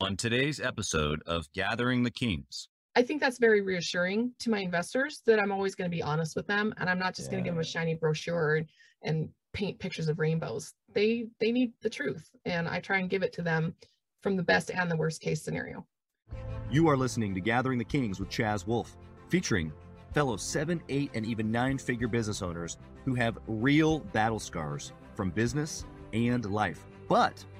[0.00, 2.68] on today's episode of Gathering the Kings.
[2.94, 6.36] I think that's very reassuring to my investors that I'm always going to be honest
[6.36, 8.66] with them and I'm not just going to give them a shiny brochure and,
[9.02, 10.72] and paint pictures of rainbows.
[10.94, 13.74] They they need the truth and I try and give it to them
[14.22, 15.84] from the best and the worst case scenario.
[16.70, 18.96] You are listening to Gathering the Kings with Chaz Wolfe,
[19.28, 19.72] featuring
[20.12, 25.30] fellow seven, eight, and even nine figure business owners who have real battle scars from
[25.30, 27.44] business and life, but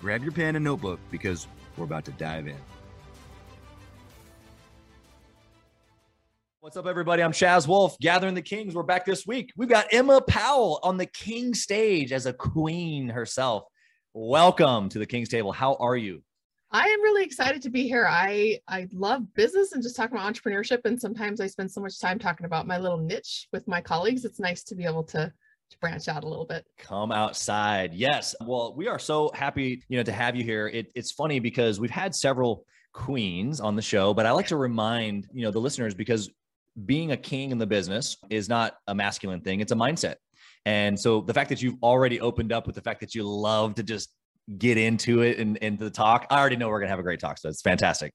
[0.00, 2.56] Grab your pen and notebook because we're about to dive in.
[6.60, 7.22] What's up, everybody?
[7.22, 8.76] I'm Chaz Wolfe, Gathering the Kings.
[8.76, 9.52] We're back this week.
[9.56, 13.64] We've got Emma Powell on the King stage as a queen herself.
[14.14, 15.50] Welcome to the King's Table.
[15.50, 16.22] How are you?
[16.70, 18.06] I am really excited to be here.
[18.08, 20.80] I I love business and just talking about entrepreneurship.
[20.84, 24.24] And sometimes I spend so much time talking about my little niche with my colleagues.
[24.24, 25.32] It's nice to be able to
[25.70, 26.66] to branch out a little bit.
[26.78, 27.94] Come outside.
[27.94, 28.34] Yes.
[28.40, 30.68] Well, we are so happy, you know, to have you here.
[30.68, 34.56] It, it's funny because we've had several queens on the show, but I like to
[34.56, 36.30] remind, you know, the listeners because
[36.86, 40.16] being a king in the business is not a masculine thing, it's a mindset.
[40.64, 43.74] And so the fact that you've already opened up with the fact that you love
[43.76, 44.10] to just
[44.58, 47.04] get into it and into the talk, I already know we're going to have a
[47.04, 47.38] great talk.
[47.38, 48.12] So it's fantastic.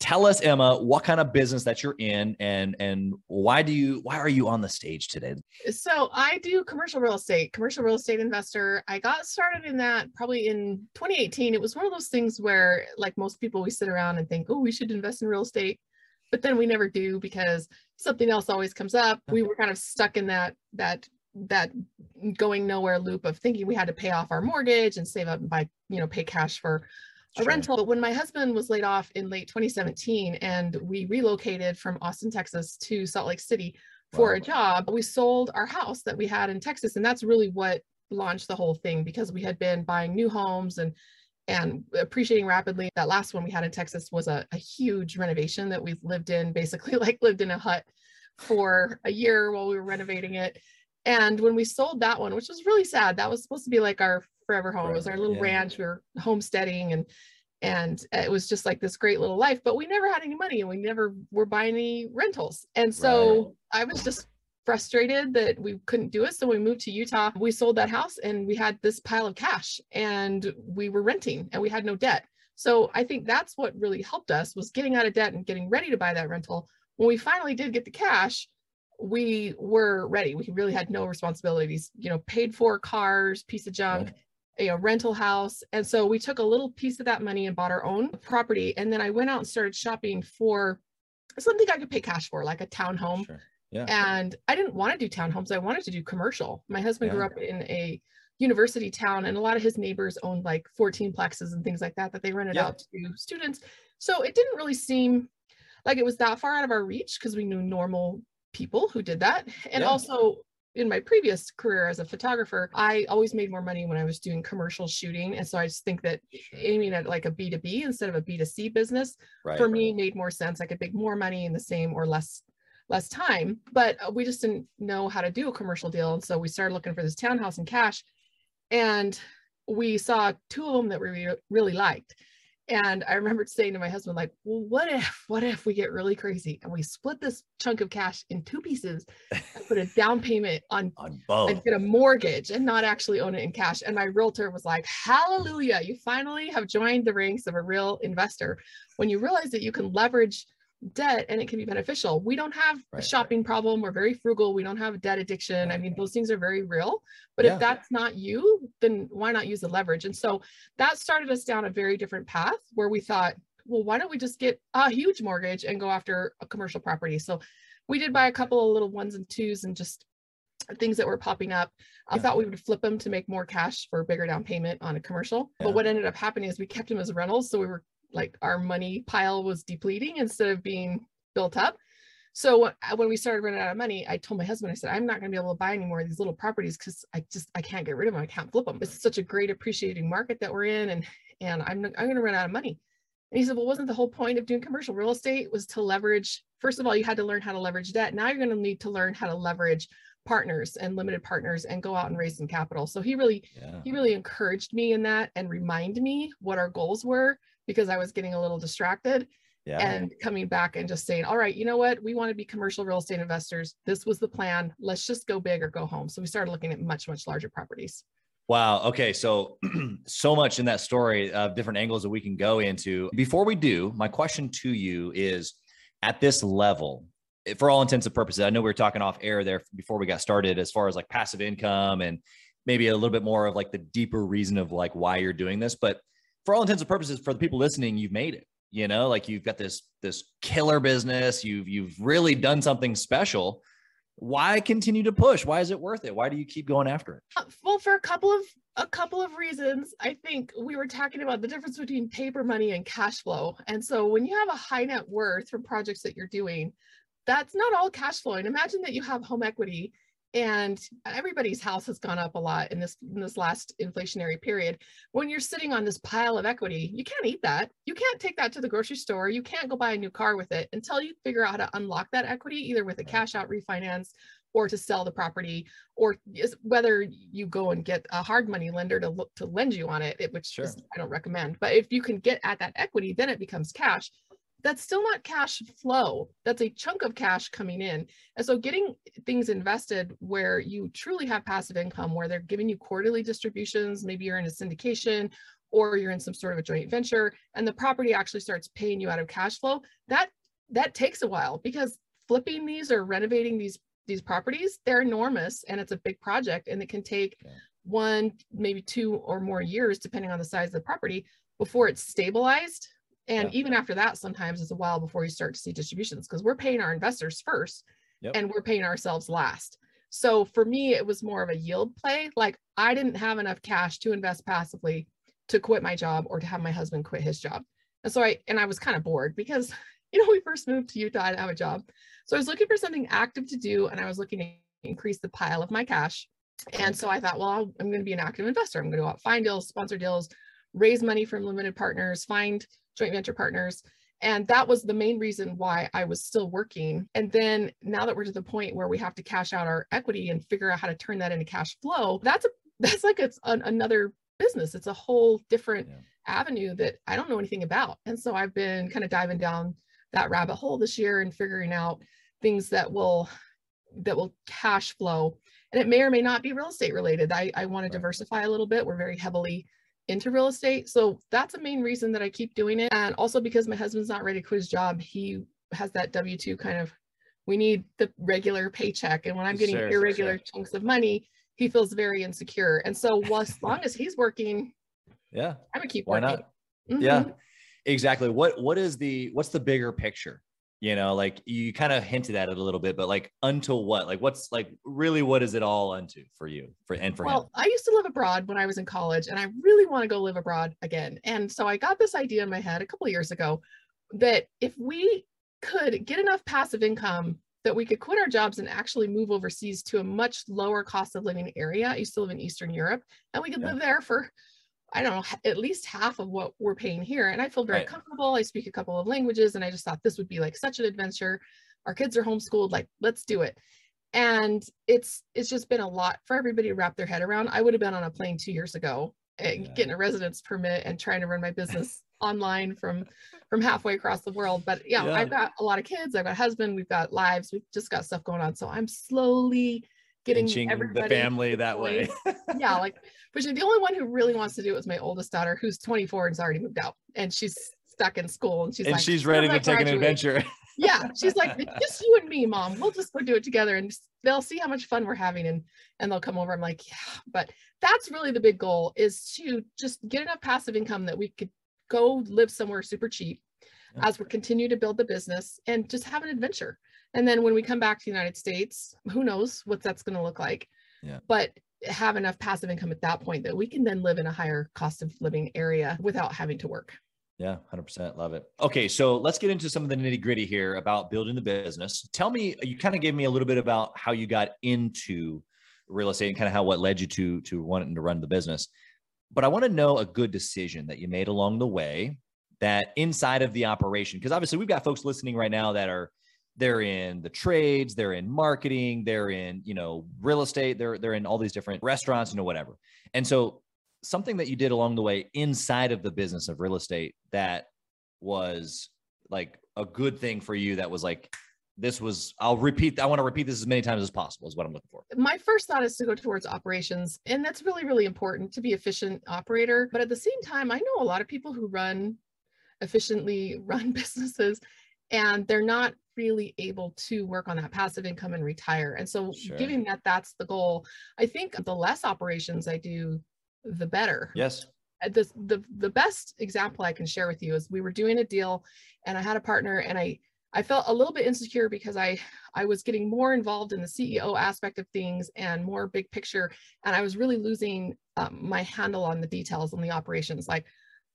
[0.00, 3.98] Tell us, Emma, what kind of business that you're in and and why do you
[4.04, 5.34] why are you on the stage today?
[5.70, 8.84] So I do commercial real estate, commercial real estate investor.
[8.86, 11.52] I got started in that probably in 2018.
[11.52, 14.46] It was one of those things where like most people we sit around and think,
[14.48, 15.80] "Oh, we should invest in real estate."
[16.30, 19.20] But then we never do because something else always comes up.
[19.30, 21.70] We were kind of stuck in that that that
[22.36, 25.40] going nowhere loop of thinking we had to pay off our mortgage and save up
[25.40, 26.82] and buy, you know, pay cash for
[27.36, 27.46] a sure.
[27.46, 27.76] rental.
[27.76, 32.30] But when my husband was laid off in late 2017 and we relocated from Austin,
[32.30, 33.74] Texas to Salt Lake City
[34.12, 34.36] for wow.
[34.36, 36.96] a job, we sold our house that we had in Texas.
[36.96, 40.78] And that's really what launched the whole thing because we had been buying new homes
[40.78, 40.92] and
[41.46, 42.90] and appreciating rapidly.
[42.94, 46.30] That last one we had in Texas was a, a huge renovation that we've lived
[46.30, 47.84] in, basically like lived in a hut
[48.38, 50.58] for a year while we were renovating it.
[51.04, 53.80] And when we sold that one, which was really sad, that was supposed to be
[53.80, 54.86] like our forever home.
[54.86, 55.42] Forever, it was our little yeah.
[55.42, 55.78] ranch.
[55.78, 57.06] We were homesteading and
[57.60, 60.60] and it was just like this great little life, but we never had any money
[60.60, 62.66] and we never were buying any rentals.
[62.76, 63.82] And so right.
[63.82, 64.28] I was just
[64.64, 66.34] frustrated that we couldn't do it.
[66.34, 67.32] So we moved to Utah.
[67.36, 71.48] We sold that house and we had this pile of cash and we were renting
[71.52, 72.26] and we had no debt.
[72.54, 75.68] So I think that's what really helped us was getting out of debt and getting
[75.68, 76.68] ready to buy that rental.
[76.96, 78.48] When we finally did get the cash,
[79.00, 80.34] we were ready.
[80.34, 84.12] We really had no responsibilities, you know, paid for cars, piece of junk,
[84.58, 85.62] a, a rental house.
[85.72, 88.76] And so we took a little piece of that money and bought our own property.
[88.76, 90.80] And then I went out and started shopping for
[91.38, 93.26] something I could pay cash for, like a townhome.
[93.26, 93.40] Sure.
[93.70, 93.86] Yeah.
[93.88, 95.52] And I didn't want to do townhomes.
[95.52, 96.64] I wanted to do commercial.
[96.68, 97.16] My husband yeah.
[97.16, 98.00] grew up in a
[98.38, 101.94] university town and a lot of his neighbors owned like 14 plexes and things like
[101.96, 102.66] that that they rented yeah.
[102.66, 103.60] out to students.
[103.98, 105.28] So it didn't really seem
[105.84, 109.02] like it was that far out of our reach because we knew normal people who
[109.02, 109.48] did that.
[109.70, 109.88] And yeah.
[109.88, 110.36] also
[110.74, 114.18] in my previous career as a photographer, I always made more money when I was
[114.18, 115.36] doing commercial shooting.
[115.36, 116.20] And so I just think that
[116.54, 120.30] aiming at like a B2B instead of a B2C business right, for me made more
[120.30, 120.60] sense.
[120.60, 122.42] I could make more money in the same or less
[122.88, 126.14] less time, but uh, we just didn't know how to do a commercial deal.
[126.14, 128.02] And so we started looking for this townhouse in cash
[128.70, 129.18] and
[129.66, 132.14] we saw two of them that we re- really liked.
[132.68, 135.90] And I remember saying to my husband, like, well, what if, what if we get
[135.90, 139.86] really crazy and we split this chunk of cash in two pieces and put a
[139.96, 143.52] down payment on, on both and get a mortgage and not actually own it in
[143.52, 143.82] cash?
[143.86, 147.98] And my realtor was like, hallelujah, you finally have joined the ranks of a real
[148.02, 148.58] investor.
[148.96, 150.46] When you realize that you can leverage
[150.92, 152.20] debt and it can be beneficial.
[152.20, 153.02] We don't have right.
[153.02, 153.80] a shopping problem.
[153.80, 154.54] We're very frugal.
[154.54, 155.70] We don't have a debt addiction.
[155.70, 157.02] I mean, those things are very real.
[157.36, 157.54] But yeah.
[157.54, 160.04] if that's not you, then why not use the leverage?
[160.04, 160.42] And so
[160.78, 163.34] that started us down a very different path where we thought,
[163.66, 167.18] well, why don't we just get a huge mortgage and go after a commercial property?
[167.18, 167.40] So
[167.88, 170.04] we did buy a couple of little ones and twos and just
[170.78, 171.72] things that were popping up.
[172.08, 172.22] I yeah.
[172.22, 174.96] thought we would flip them to make more cash for a bigger down payment on
[174.96, 175.50] a commercial.
[175.60, 175.66] Yeah.
[175.66, 177.50] But what ended up happening is we kept them as rentals.
[177.50, 177.82] So we were
[178.12, 181.76] like our money pile was depleting instead of being built up.
[182.32, 184.90] So uh, when we started running out of money, I told my husband, I said,
[184.90, 187.04] I'm not going to be able to buy any more of these little properties because
[187.12, 188.22] I just I can't get rid of them.
[188.22, 188.78] I can't flip them.
[188.80, 191.04] It's such a great appreciating market that we're in, and
[191.40, 192.78] and I'm I'm going to run out of money.
[193.32, 195.82] And he said, well, wasn't the whole point of doing commercial real estate was to
[195.82, 198.14] leverage, first of all, you had to learn how to leverage debt.
[198.14, 199.88] Now you're going to need to learn how to leverage
[200.24, 202.86] partners and limited partners and go out and raise some capital.
[202.86, 203.80] So he really, Yeah.
[203.84, 207.96] he really encouraged me in that and remind me what our goals were because I
[207.98, 209.28] was getting a little distracted
[209.66, 209.78] Yeah.
[209.78, 212.02] and coming back and just saying, all right, you know what?
[212.02, 213.76] We want to be commercial real estate investors.
[213.86, 214.74] This was the plan.
[214.80, 216.08] Let's just go big or go home.
[216.08, 218.02] So we started looking at much, much larger properties.
[218.48, 218.80] Wow.
[218.84, 219.12] Okay.
[219.12, 219.58] So,
[220.06, 223.10] so much in that story of different angles that we can go into.
[223.14, 225.52] Before we do, my question to you is
[226.02, 227.04] at this level,
[227.44, 229.98] eh, for all intents and purposes, I know we were talking off air there before
[229.98, 232.20] we got started as far as like passive income and
[232.64, 235.58] maybe a little bit more of like the deeper reason of like why you're doing
[235.58, 235.74] this.
[235.74, 236.00] But
[236.48, 238.46] for all intents and purposes, for the people listening, you've made it.
[238.70, 241.44] You know, like you've got this this killer business.
[241.44, 243.62] You've you've really done something special.
[244.16, 245.44] Why continue to push?
[245.44, 246.14] Why is it worth it?
[246.14, 247.22] Why do you keep going after it?
[247.36, 248.40] Uh, Well, for a couple of
[248.76, 252.70] a couple of reasons, I think we were talking about the difference between paper money
[252.70, 253.58] and cash flow.
[253.66, 256.72] And so when you have a high net worth from projects that you're doing,
[257.26, 258.46] that's not all cash flowing.
[258.46, 259.92] Imagine that you have home equity
[260.34, 264.78] and everybody's house has gone up a lot in this in this last inflationary period.
[265.12, 267.70] When you're sitting on this pile of equity, you can't eat that.
[267.86, 269.28] You can't take that to the grocery store.
[269.28, 271.76] You can't go buy a new car with it until you figure out how to
[271.76, 274.10] unlock that equity either with a cash out refinance
[274.54, 275.66] or to sell the property
[275.96, 279.72] or is whether you go and get a hard money lender to look to lend
[279.74, 280.64] you on it, it- which Sure.
[280.64, 281.58] is, I don't recommend.
[281.60, 284.10] But if you can get at that equity, then it becomes cash.
[284.64, 286.28] That's still not cash flow.
[286.44, 288.06] That's a chunk of cash coming in.
[288.36, 292.76] And so getting things invested where you truly have passive income, where they're giving you
[292.76, 295.30] quarterly distributions, maybe you're in a syndication
[295.70, 299.00] or you're in some sort of a joint venture and the property actually starts paying
[299.00, 300.30] you out of cash flow, that
[300.70, 305.78] that takes a while because flipping these or renovating these these properties, they're enormous and
[305.80, 307.50] it's a big project and it can take Yeah.
[307.84, 311.26] one, maybe two or more years, depending on the size of the property,
[311.58, 312.88] before it's stabilized.
[313.28, 313.58] And Yeah.
[313.58, 316.56] even after that, sometimes it's a while before you start to see distributions because we're
[316.56, 317.84] paying our investors first
[318.22, 318.36] Yep.
[318.36, 319.78] and we're paying ourselves last.
[320.10, 322.30] So for me, it was more of a yield play.
[322.36, 325.06] Like I didn't have enough cash to invest passively
[325.48, 327.64] to quit my job or to have my husband quit his job.
[328.04, 329.72] And so I, and I was kind of bored because,
[330.12, 331.82] you know, we first moved to Utah, I didn't have a job.
[332.26, 335.18] So I was looking for something active to do and I was looking to increase
[335.18, 336.28] the pile of my cash.
[336.72, 338.78] And so I thought, well, I'll- I'm going to be an active investor.
[338.78, 340.28] I'm going to go out, find deals, sponsor deals,
[340.74, 342.66] raise money from limited partners, find
[342.98, 343.82] joint venture partners.
[344.20, 347.08] And that was the main reason why I was still working.
[347.14, 349.86] And then now that we're to the point where we have to cash out our
[349.92, 352.48] equity and figure out how to turn that into cash flow, that's a
[352.80, 354.74] that's like it's an, another business.
[354.74, 355.94] It's a whole different Yeah.
[356.26, 357.98] avenue that I don't know anything about.
[358.06, 359.74] And so I've been kind of diving down
[360.12, 362.00] that rabbit hole this year and figuring out
[362.42, 363.28] things that will
[364.02, 365.36] that will cash flow.
[365.72, 367.32] And it may or may not be real estate related.
[367.32, 367.92] I, I want Right.
[367.92, 368.84] to diversify a little bit.
[368.86, 369.66] We're very heavily
[370.08, 370.88] into real estate.
[370.88, 372.92] So that's a main reason that I keep doing it.
[372.92, 376.36] And also because my husband's not ready to quit his job, he has that W
[376.36, 376.92] 2 kind of,
[377.46, 379.26] we need the regular paycheck.
[379.26, 380.44] And when I'm getting Sure, irregular sure.
[380.52, 382.78] chunks of money, he feels very insecure.
[382.84, 384.72] And so while, as long as he's working,
[385.30, 385.54] Yeah.
[385.74, 386.44] I'm gonna keep Why working.
[386.88, 387.00] not?
[387.02, 387.22] Yeah.
[387.24, 387.34] Mhm.
[387.84, 388.28] Exactly.
[388.28, 390.42] What what is the what's the bigger picture?
[390.80, 393.84] You know, like you kind of hinted at it a little bit, but like until
[393.84, 394.06] what?
[394.06, 397.26] Like what's like really what is it all unto for you for and for him?
[397.26, 400.02] Well, I used to live abroad when I was in college, and I really want
[400.02, 401.18] to go live abroad again.
[401.24, 403.60] And so I got this idea in my head a couple of years ago
[404.12, 405.24] that if we
[405.62, 409.82] could get enough passive income that we could quit our jobs and actually move overseas
[409.82, 411.88] to a much lower cost of living area.
[411.88, 413.02] I used to live in Eastern Europe,
[413.34, 413.72] and we could Yeah.
[413.72, 414.30] live there for
[414.94, 417.28] I don't know, at least half of what we're paying here.
[417.28, 417.86] And I feel very Right.
[417.86, 418.34] comfortable.
[418.34, 420.78] I speak a couple of languages, and I just thought this would be like such
[420.78, 421.40] an adventure.
[421.86, 423.58] Our kids are homeschooled, like let's do it.
[424.14, 427.48] And it's it's just been a lot for everybody to wrap their head around.
[427.48, 429.72] I would have been on a plane two years ago, eh, Yeah.
[429.74, 433.06] getting a residence permit and trying to run my business online from
[433.50, 434.64] from halfway across the world.
[434.64, 435.12] But yeah, Yeah.
[435.12, 436.14] I've got a lot of kids.
[436.14, 436.74] I've got a husband.
[436.74, 437.52] We've got lives.
[437.52, 438.54] We've just got stuff going on.
[438.54, 439.84] So I'm slowly
[440.24, 442.08] getting the family that way.
[442.58, 442.96] yeah, like
[443.32, 445.78] which the only one who really wants to do it is my oldest daughter, who's
[445.78, 447.56] 24 and has already moved out, and she's
[447.86, 450.42] stuck in school, and she's and like, she's ready to take an adventure.
[450.80, 452.78] Yeah, she's like, "It's just you and me, mom.
[452.78, 455.64] We'll just go do it together, and they'll see how much fun we're having, and
[455.98, 456.52] and they'll come over.
[456.52, 457.50] I'm like, yeah, but
[457.82, 461.50] that's really the big goal is to just get enough passive income that we could
[461.90, 463.42] go live somewhere super cheap
[463.96, 464.06] Yeah.
[464.06, 466.78] as we continue to build the business and just have an adventure.
[467.14, 470.16] And then when we come back to the United States, who knows what that's going
[470.16, 470.68] to look like.
[471.02, 471.18] Yeah.
[471.26, 471.50] But
[471.84, 474.68] have enough passive income at that point that we can then live in a higher
[474.74, 476.92] cost of living area without having to work.
[477.38, 478.44] Yeah, 100% love it.
[478.60, 482.08] Okay, so let's get into some of the nitty gritty here about building the business.
[482.12, 485.40] Tell me, you kind of gave me a little bit about how you got into
[485.86, 488.26] real estate and kind of how what led you to to wanting to run the
[488.26, 488.68] business.
[489.32, 492.18] But I want to know a good decision that you made along the way
[492.60, 496.10] that inside of the operation, because obviously we've got folks listening right now that are
[496.58, 501.14] they're in the trades, they're in marketing, they're in, you know, real estate, they're they're
[501.14, 502.76] in all these different restaurants, you know, whatever.
[503.14, 503.62] And so
[504.02, 507.66] something that you did along the way inside of the business of real estate that
[508.20, 508.90] was
[509.30, 511.32] like a good thing for you that was like
[511.76, 514.56] this was i'll repeat i want to repeat this as many times as possible is
[514.56, 517.84] what i'm looking for my first thought is to go towards operations and that's really
[517.84, 521.20] really important to be efficient operator but at the same time i know a lot
[521.20, 522.16] of people who run
[522.80, 524.60] efficiently run businesses
[525.10, 528.96] and they're not really able to work on that passive income and retire.
[528.98, 529.56] And so Sure.
[529.56, 530.84] given that that's the goal.
[531.18, 533.20] I think the less operations i do
[533.64, 534.32] the better.
[534.34, 534.66] Yes.
[535.04, 538.18] Uh, the, the the best example I can share with you is we were doing
[538.18, 538.64] a deal
[539.06, 540.18] and I had a partner and I
[540.52, 542.18] I felt a little bit insecure because I
[542.54, 546.50] I was getting more involved in the CEO aspect of things and more big picture.
[546.84, 550.48] And I was really losing um, my handle on the details and the operations.
[550.48, 550.64] Like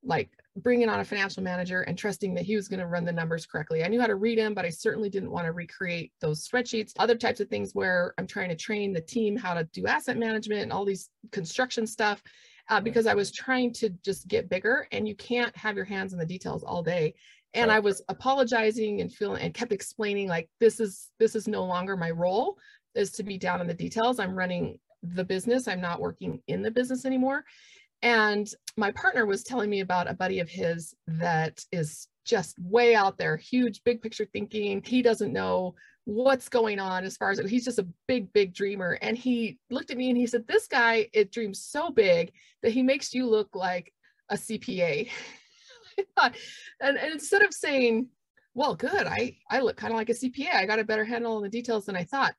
[0.03, 3.11] like bringing on a financial manager and trusting that he was going to run the
[3.11, 3.83] numbers correctly.
[3.83, 6.93] I knew how to read them, but I certainly didn't want to recreate those spreadsheets.
[6.99, 10.17] Other types of things where I'm trying to train the team how to do asset
[10.17, 12.21] management and all these construction stuff
[12.69, 16.13] uh, because I was trying to just get bigger and you can't have your hands
[16.13, 17.15] in the details all day.
[17.55, 21.63] And I was apologizing and feeling and kept explaining like this is this is no
[21.63, 22.57] longer my role
[22.95, 24.19] is to be down in the details.
[24.19, 25.67] I'm running the business.
[25.67, 27.43] I'm not working in the business anymore.
[28.01, 32.95] And my partner was telling me about a buddy of his that is just way
[32.95, 34.81] out there, huge, big picture thinking.
[34.85, 35.75] He doesn't know
[36.05, 38.97] what's going on as far as he's just a big, big dreamer.
[39.01, 42.71] And he looked at me and he said, This guy, it dreams so big that
[42.71, 43.93] he makes you look like
[44.29, 45.09] a CPA.
[46.81, 48.07] And, and instead of saying,
[48.55, 50.53] well, good, I, I look kind of like a CPA.
[50.55, 52.33] I got a better handle on the details than I thought.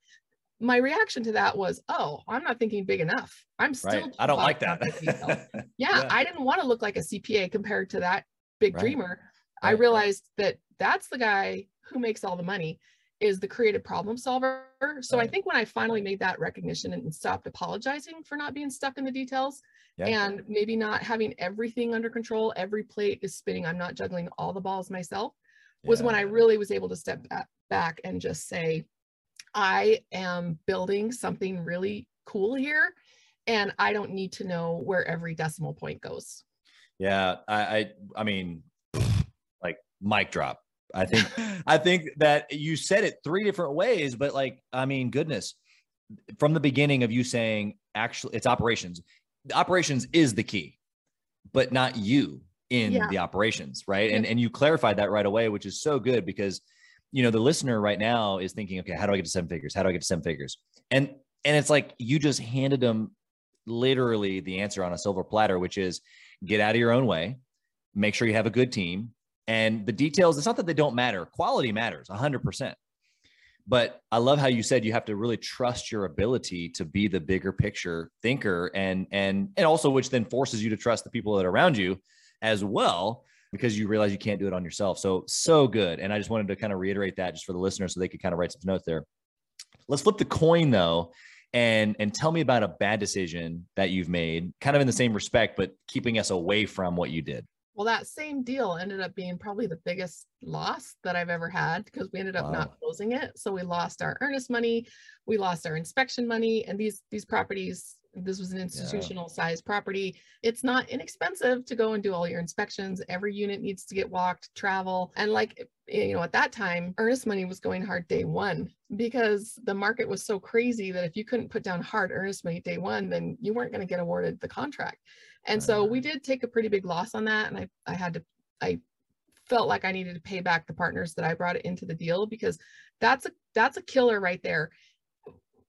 [0.60, 3.44] My reaction to that was, oh, I'm not thinking big enough.
[3.58, 5.38] I'm still right i don't like that bogged down by details."
[5.78, 6.08] yeah, Yeah.
[6.10, 8.24] I didn't want to look like a CPA compared to that
[8.60, 8.80] big Right.
[8.80, 9.20] dreamer.
[9.62, 9.80] I Right, right.
[9.80, 12.78] realized that that's the guy who makes all the money
[13.20, 14.64] is the creative problem solver.
[15.00, 18.70] So I think when I finally made that recognition and stopped apologizing for not being
[18.70, 19.62] stuck in the details
[19.96, 20.06] Yeah.
[20.08, 24.52] and maybe not having everything under control, every plate is spinning, I'm not juggling all
[24.52, 25.34] the balls myself,
[25.84, 27.26] was when I really was able to step
[27.70, 28.84] back and just say,
[29.54, 32.92] I am building something really cool here
[33.46, 36.44] and I don't need to know where every decimal point goes.
[36.98, 38.62] Yeah, I, I, I mean,
[39.62, 40.60] like mic drop.
[40.94, 41.26] I think,
[41.66, 45.54] I think that you said it three different ways, but like, I mean, goodness,
[46.38, 49.00] from the beginning of you saying, actually, it's operations.
[49.46, 50.78] The operations is the key,
[51.52, 53.08] but not you in Yeah.
[53.08, 54.10] the operations, right?
[54.10, 56.60] And and you clarified that right away, which is so good because,
[57.14, 59.48] you know, the listener right now is thinking, okay, how do I get to seven
[59.48, 59.72] figures?
[59.72, 60.58] How do I get to seven figures?
[60.90, 61.10] And
[61.44, 63.12] and it's like you just handed them
[63.66, 66.00] literally the answer on a silver platter, which is
[66.44, 67.36] get out of your own way,
[67.94, 69.10] make sure you have a good team.
[69.46, 71.24] And the details, it's not that they don't matter.
[71.24, 72.74] Quality matters 100%.
[73.68, 77.06] But I love how you said you have to really trust your ability to be
[77.06, 81.10] the bigger picture thinker and and and also which then forces you to trust the
[81.10, 81.96] people that are around you
[82.42, 84.98] as well because you realize you can't do it on yourself.
[84.98, 86.00] So so good.
[86.00, 88.08] And I just wanted to kind of reiterate that just for the listeners so they
[88.08, 89.04] could kind of write some notes there.
[89.88, 91.12] Let's flip the coin though
[91.52, 94.92] and and tell me about a bad decision that you've made kind of in the
[94.92, 97.46] same respect but keeping us away from what you did
[97.76, 101.84] Well, that same deal ended up being probably the biggest loss that I've ever had
[101.84, 102.58] because we ended up Wow.
[102.58, 103.38] not closing it.
[103.38, 104.86] So we lost our earnest money,
[105.26, 107.96] we lost our inspection money, and these these properties.
[108.16, 110.16] This was an institutional sized property.
[110.42, 113.02] It's not inexpensive to go and do all your inspections.
[113.08, 116.94] Every unit needs to get walked, travel, and like eh, you know, at that time,
[116.98, 121.16] earnest money was going hard day one because the market was so crazy that if
[121.16, 124.00] you couldn't put down hard earnest money day one, then you weren't going to get
[124.00, 124.98] awarded the contract.
[125.46, 127.48] And so we did take a pretty big loss on that.
[127.48, 128.24] And I, I had to,
[128.60, 128.80] I
[129.46, 132.26] felt like I needed to pay back the partners that I brought into the deal
[132.26, 132.58] because
[133.00, 134.70] that's a, that's a killer right there.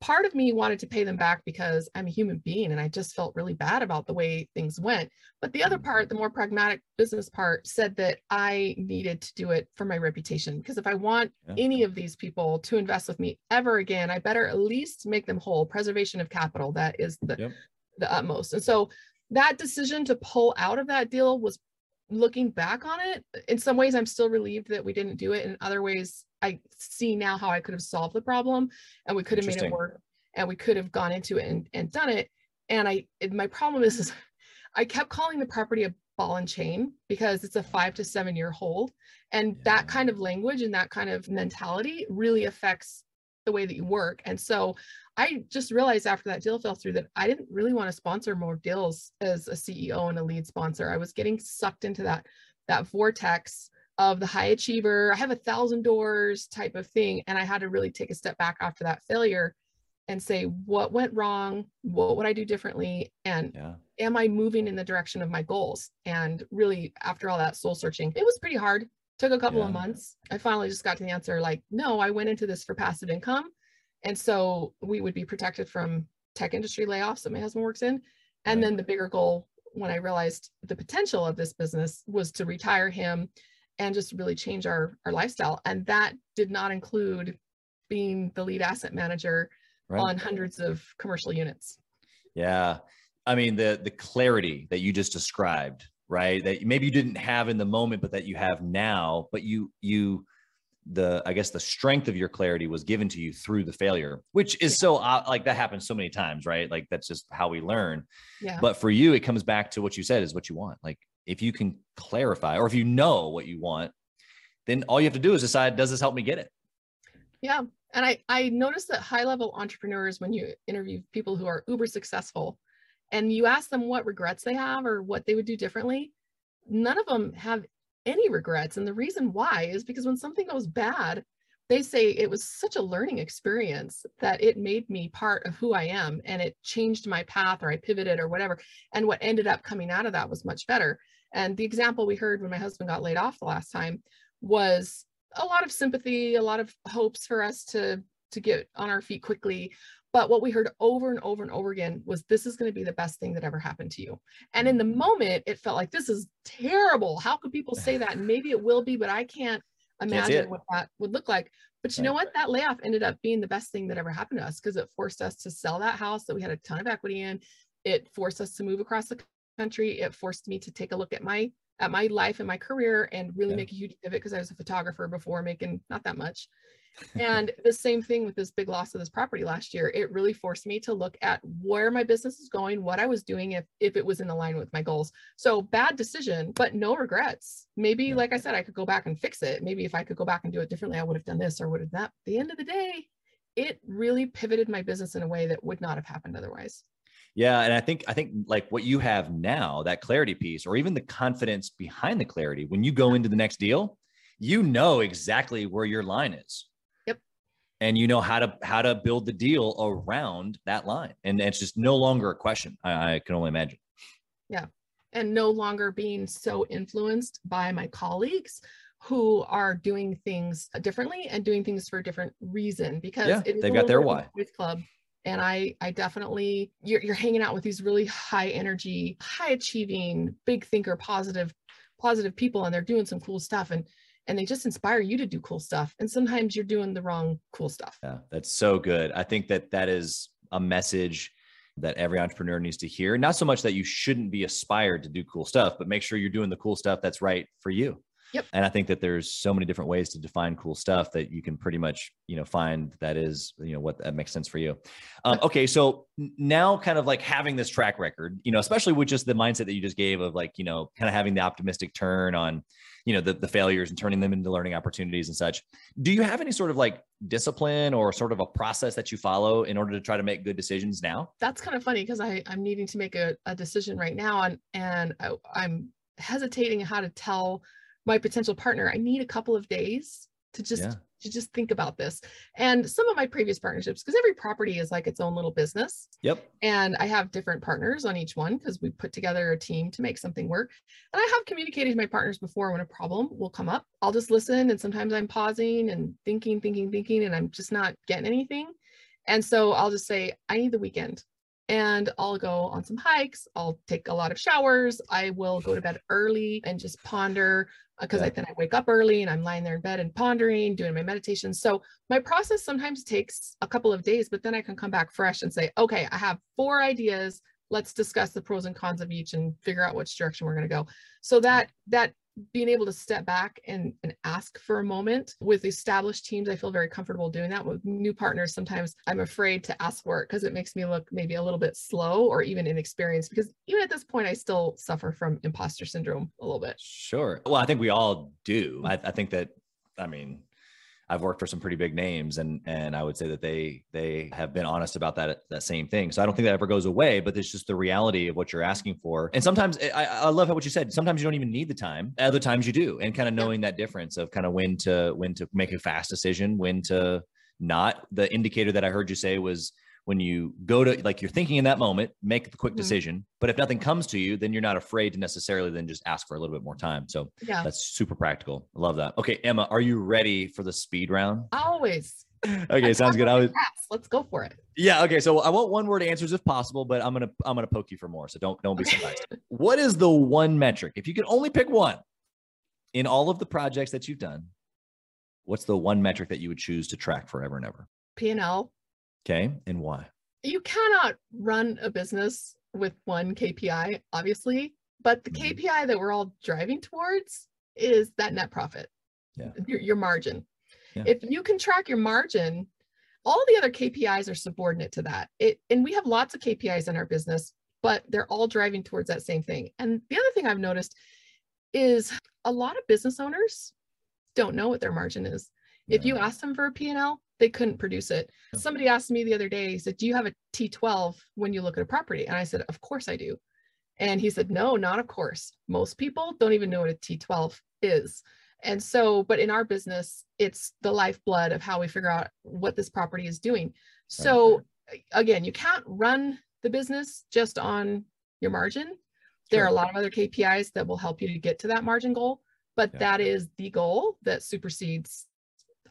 [0.06, 2.88] Part of me wanted to pay them back because I'm a human being and I
[2.88, 5.10] just felt really bad about the way things went.
[5.42, 5.86] But the other mm-hmm.
[5.86, 9.98] part, the more pragmatic business part, said that I needed to do it for my
[9.98, 10.60] reputation.
[10.60, 11.56] Because if I want Yeah.
[11.58, 15.26] any of these people to invest with me ever again, I better at least make
[15.26, 15.66] them whole.
[15.66, 17.52] Preservation of capital, that is the, Yep.
[17.98, 18.54] the utmost.
[18.54, 18.92] And so
[19.32, 21.58] that decision to pull out of that deal was
[22.10, 25.44] looking back on it in some ways i'm still relieved that we didn't do it
[25.46, 28.70] in other ways i see now how i could have solved the problem
[29.06, 30.00] and we could have made it work
[30.36, 32.30] and we could have gone into it and, and done it
[32.70, 34.14] and i it, my problem is, is
[34.76, 38.36] i kept calling the property a ball and chain because it's a five to seven
[38.36, 38.92] year hold
[39.32, 39.64] and Yeah.
[39.66, 43.04] that kind of language and that kind of mentality really affects
[43.46, 44.76] the way that you work and so
[45.18, 48.36] I just realized after that deal fell through that I didn't really want to sponsor
[48.36, 50.92] more deals as a CEO and a lead sponsor.
[50.92, 52.26] I was getting sucked into that
[52.68, 57.24] that vortex of the high achiever, I have a thousand doors type of thing.
[57.28, 59.56] And I had to really take a step back after that failure
[60.08, 61.66] and say, what went wrong?
[61.82, 63.12] What would I do differently?
[63.24, 63.76] And Yeah.
[64.00, 65.92] am I moving in the direction of my goals?
[66.06, 68.90] And really, after all that soul searching, it was pretty hard.
[69.18, 70.18] Took a couple of months.
[70.30, 73.10] I finally just got to the answer like, no, I went into this for passive
[73.10, 73.52] income.
[74.04, 78.02] And so we would be protected from tech industry layoffs that my husband works in.
[78.44, 78.68] And Right.
[78.68, 82.90] then the bigger goal, when I realized the potential of this business, was to retire
[82.90, 83.30] him
[83.80, 85.60] and just really change our, our lifestyle.
[85.66, 87.38] And that did not include
[87.90, 89.50] being the lead asset manager
[89.88, 90.02] Right.
[90.02, 91.78] on hundreds of commercial units.
[92.34, 92.80] Yeah.
[93.28, 96.44] I mean, the the clarity that you just described, right?
[96.44, 99.72] That maybe you didn't have in the moment, but that you have now, but you
[99.82, 100.26] you
[100.92, 104.22] the I guess the strength of your clarity was given to you through the failure,
[104.32, 106.70] which is so uh, like that happens so many times, right?
[106.70, 108.06] Like that's just how we learn.
[108.42, 108.60] Yeah.
[108.60, 110.80] But for you, it comes back to what you said is what you want.
[110.84, 113.92] Like if you can clarify or if you know what you want,
[114.68, 116.50] then all you have to do is decide, does this help me get it?
[117.42, 117.62] Yeah.
[117.94, 121.88] And I, I noticed that high level entrepreneurs, when you interview people who are uber
[121.88, 122.58] successful
[123.12, 126.12] and you ask them what regrets they have or what they would do differently,
[126.68, 127.66] none of them have
[128.06, 128.78] any regrets.
[128.78, 131.24] And the reason why is because when something goes bad,
[131.68, 135.74] they say it was such a learning experience that it made me part of who
[135.74, 138.60] I am and it changed my path or I pivoted or whatever.
[138.94, 141.00] And what ended up coming out of that was much better.
[141.34, 144.04] And the example we heard when my husband got laid off the last time
[144.42, 145.06] was
[145.36, 149.02] a lot of sympathy, a lot of hopes for us to to get on our
[149.02, 149.72] feet quickly.
[150.12, 152.76] But what we heard over and over and over again was this is going to
[152.76, 154.20] be the best thing that ever happened to you.
[154.54, 157.20] And in the moment, it felt like this is terrible.
[157.20, 158.18] How could people say that?
[158.18, 159.62] Maybe it will be, but I can't
[160.02, 161.52] imagine what that would look like.
[161.84, 162.34] But you know what?
[162.34, 164.90] That layoff ended up being the best thing that ever happened to us because it
[164.96, 167.40] forced us to sell that house that we had a ton of equity in.
[167.84, 169.20] It forced us to move across the
[169.60, 170.02] country.
[170.02, 173.10] It forced me to take a look at my at my life and my career
[173.12, 173.58] and really Yeah.
[173.58, 176.48] make a huge pivot because I was a photographer before making not that much.
[177.20, 179.92] And the same thing with this big loss of this property last year.
[179.94, 183.22] It really forced me to look at where my business is going, what I was
[183.22, 185.12] doing if if it was in line with my goals.
[185.36, 187.68] So bad decision, but no regrets.
[187.76, 188.16] Maybe, Yeah.
[188.16, 189.62] like I said, I could go back and fix it.
[189.62, 191.60] Maybe if I could go back and do it differently, I would have done this
[191.60, 192.06] or would have that.
[192.06, 193.10] At the end of the day,
[193.58, 196.86] it really pivoted my business in a way that would not have happened otherwise.
[197.36, 200.78] Yeah, and I think I think like what you have now, that clarity piece, or
[200.78, 203.98] even the confidence behind the clarity, when you go into the next deal,
[204.40, 206.68] you know exactly where your line is.
[207.08, 207.20] Yep.
[207.82, 211.60] And you know how to how to build the deal around that line, and it's
[211.60, 212.78] just no longer a question.
[212.86, 213.80] I, I can only imagine.
[214.48, 214.68] Yeah,
[215.12, 218.62] and no longer being so influenced by my colleagues
[219.02, 223.74] who are doing things differently and doing things for a different reason because Yeah, they've
[223.74, 224.26] got their why.
[224.36, 224.80] boys club
[225.26, 230.34] and i i definitely you're, you're hanging out with these really high energy high achieving
[230.46, 231.54] big thinker positive
[232.00, 233.88] positive people and they're doing some cool stuff and
[234.28, 237.40] and they just inspire you to do cool stuff and sometimes you're doing the wrong
[237.52, 239.12] cool stuff Yeah, that's so good.
[239.12, 241.32] I think that that is a message
[241.78, 243.18] that every entrepreneur needs to hear.
[243.18, 246.18] Not so much that you shouldn't be aspired to do cool stuff, but make sure
[246.18, 248.02] you're doing the cool stuff that's right for you.
[248.34, 248.46] Yep.
[248.54, 251.42] And I think that there's so many different ways to define cool stuff that you
[251.42, 254.58] can pretty much, you know, find that is, you know, what that makes sense for
[254.58, 254.78] you.
[255.24, 259.08] Um, okay, so now kind of like having this track record, you know, especially with
[259.08, 261.42] just the mindset that you just gave of like, you know, kind of having the
[261.42, 262.64] optimistic turn on,
[263.06, 265.62] you know, the the failures and turning them into learning opportunities and such.
[266.02, 269.18] Do you have any sort of like discipline or sort of a process that you
[269.18, 271.30] follow in order to try to make good decisions now?
[271.40, 274.42] that's kind of funny because I I'm needing to make a, a decision right now
[274.44, 277.62] and and I, I'm hesitating how to tell
[278.06, 280.96] my potential partner I need a couple of days to just Yeah.
[281.22, 282.22] to just think about this.
[282.56, 286.08] And some of my previous partnerships because every property is like its own little business
[286.22, 286.44] Yep.
[286.62, 290.02] and I have different partners on each one because we put together a team to
[290.02, 290.72] make something work.
[291.14, 293.86] And I have communicated to my partners before when a problem will come up.
[294.02, 297.96] I'll just listen and sometimes I'm pausing and thinking, thinking, thinking, and I'm just not
[298.08, 298.68] getting anything.
[299.26, 301.24] And so I'll just say, I need the weekend.
[301.70, 303.48] And I'll go on some hikes.
[303.56, 305.02] I'll take a lot of showers.
[305.10, 307.68] I will go to bed early and just ponder
[308.00, 308.32] Uh, because I Yeah.
[308.32, 311.04] then I wake up early and I'm lying there in bed and pondering, doing my
[311.04, 311.54] meditation.
[311.54, 315.12] So my process sometimes takes a couple of days, but then I can come back
[315.12, 317.42] fresh and say, okay, I have four ideas.
[317.72, 320.68] Let's discuss the pros and cons of each and figure out which direction we're going
[320.68, 320.88] to go.
[321.22, 322.14] So that that
[322.54, 326.56] being able to step back and, and ask for a moment with established teams, I
[326.56, 327.66] feel very comfortable doing that.
[327.66, 331.08] With new partners, sometimes I'm afraid to ask for it because it makes me look
[331.12, 333.30] maybe a little bit slow or even inexperienced.
[333.30, 336.76] Because even at this point, I still suffer from imposter syndrome a little bit.
[336.80, 337.42] Sure.
[337.46, 338.82] Well, I think we all do.
[338.86, 339.50] I, I think that,
[339.98, 340.40] I mean,
[341.08, 344.32] I've worked for some pretty big names, and and I would say that they they
[344.34, 346.12] have been honest about that that same thing.
[346.12, 348.52] So I don't think that ever goes away, but it's just the reality of what
[348.52, 349.30] you're asking for.
[349.34, 350.92] And sometimes I, I love how what you said.
[350.92, 352.14] Sometimes you don't even need the time.
[352.18, 355.14] Other times you do, and kind of knowing that difference of kind of when to
[355.16, 357.22] when to make a fast decision, when to
[357.60, 358.08] not.
[358.12, 359.74] The indicator that I heard you say was
[360.06, 362.78] when you go to like you're thinking in that moment make the quick mm-hmm.
[362.78, 366.02] decision but if nothing comes to you then you're not afraid to necessarily then just
[366.06, 367.08] ask for a little bit more time.
[367.10, 367.64] So yeah.
[367.64, 368.68] that's super practical.
[368.76, 369.16] I love that.
[369.18, 371.46] Okay emma are you ready for the speed round?
[371.52, 372.26] Always.
[372.70, 373.28] Okay sounds good.
[373.28, 373.52] i was
[373.90, 374.54] let's go for it.
[374.78, 377.66] Yeah okay so i want one word answers if possible but i'm gonna i'm gonna
[377.66, 379.26] poke you for more so don't don't be surprised.
[379.48, 380.94] What is the one metric?
[380.96, 381.98] If you could only pick one
[382.94, 384.46] in all of the projects that you've done
[385.46, 387.88] what's the one metric that you would choose to track forever and ever?
[388.16, 388.72] P&l
[389.28, 389.52] Okay.
[389.66, 390.08] And why?
[390.44, 395.60] You cannot run a business with one KPI, obviously, but the mm-hmm.
[395.60, 398.90] KPI that we're all driving towards is that net profit,
[399.38, 399.50] yeah.
[399.66, 400.46] your, your margin.
[400.96, 401.04] Yeah.
[401.08, 402.68] If you can track your margin,
[403.26, 405.30] all the other KPIs are subordinate to that.
[405.40, 409.10] It, and we have lots of KPIs in our business, but they're all driving towards
[409.10, 409.70] that same thing.
[409.80, 410.96] And the other thing I've noticed
[411.74, 412.14] is
[412.46, 413.74] a lot of business owners
[414.36, 415.50] don't know what their margin is.
[415.88, 418.30] If you ask them for a P&L, they couldn't produce it.
[418.56, 421.62] Somebody asked me the other day, he said, Do you have a T12 when you
[421.62, 422.28] look at a property?
[422.28, 423.38] And I said, Of course I do.
[424.00, 425.52] And he said, No, not of course.
[425.68, 428.24] Most people don't even know what a T12 is.
[428.64, 432.76] And so, but in our business, it's the lifeblood of how we figure out what
[432.76, 433.74] this property is doing.
[434.08, 434.62] So,
[435.12, 438.06] again, you can't run the business just on
[438.42, 438.94] your margin.
[439.52, 441.84] There are a lot of other KPIs that will help you to get to that
[441.84, 442.42] margin goal,
[442.76, 443.00] but yeah.
[443.00, 445.28] that is the goal that supersedes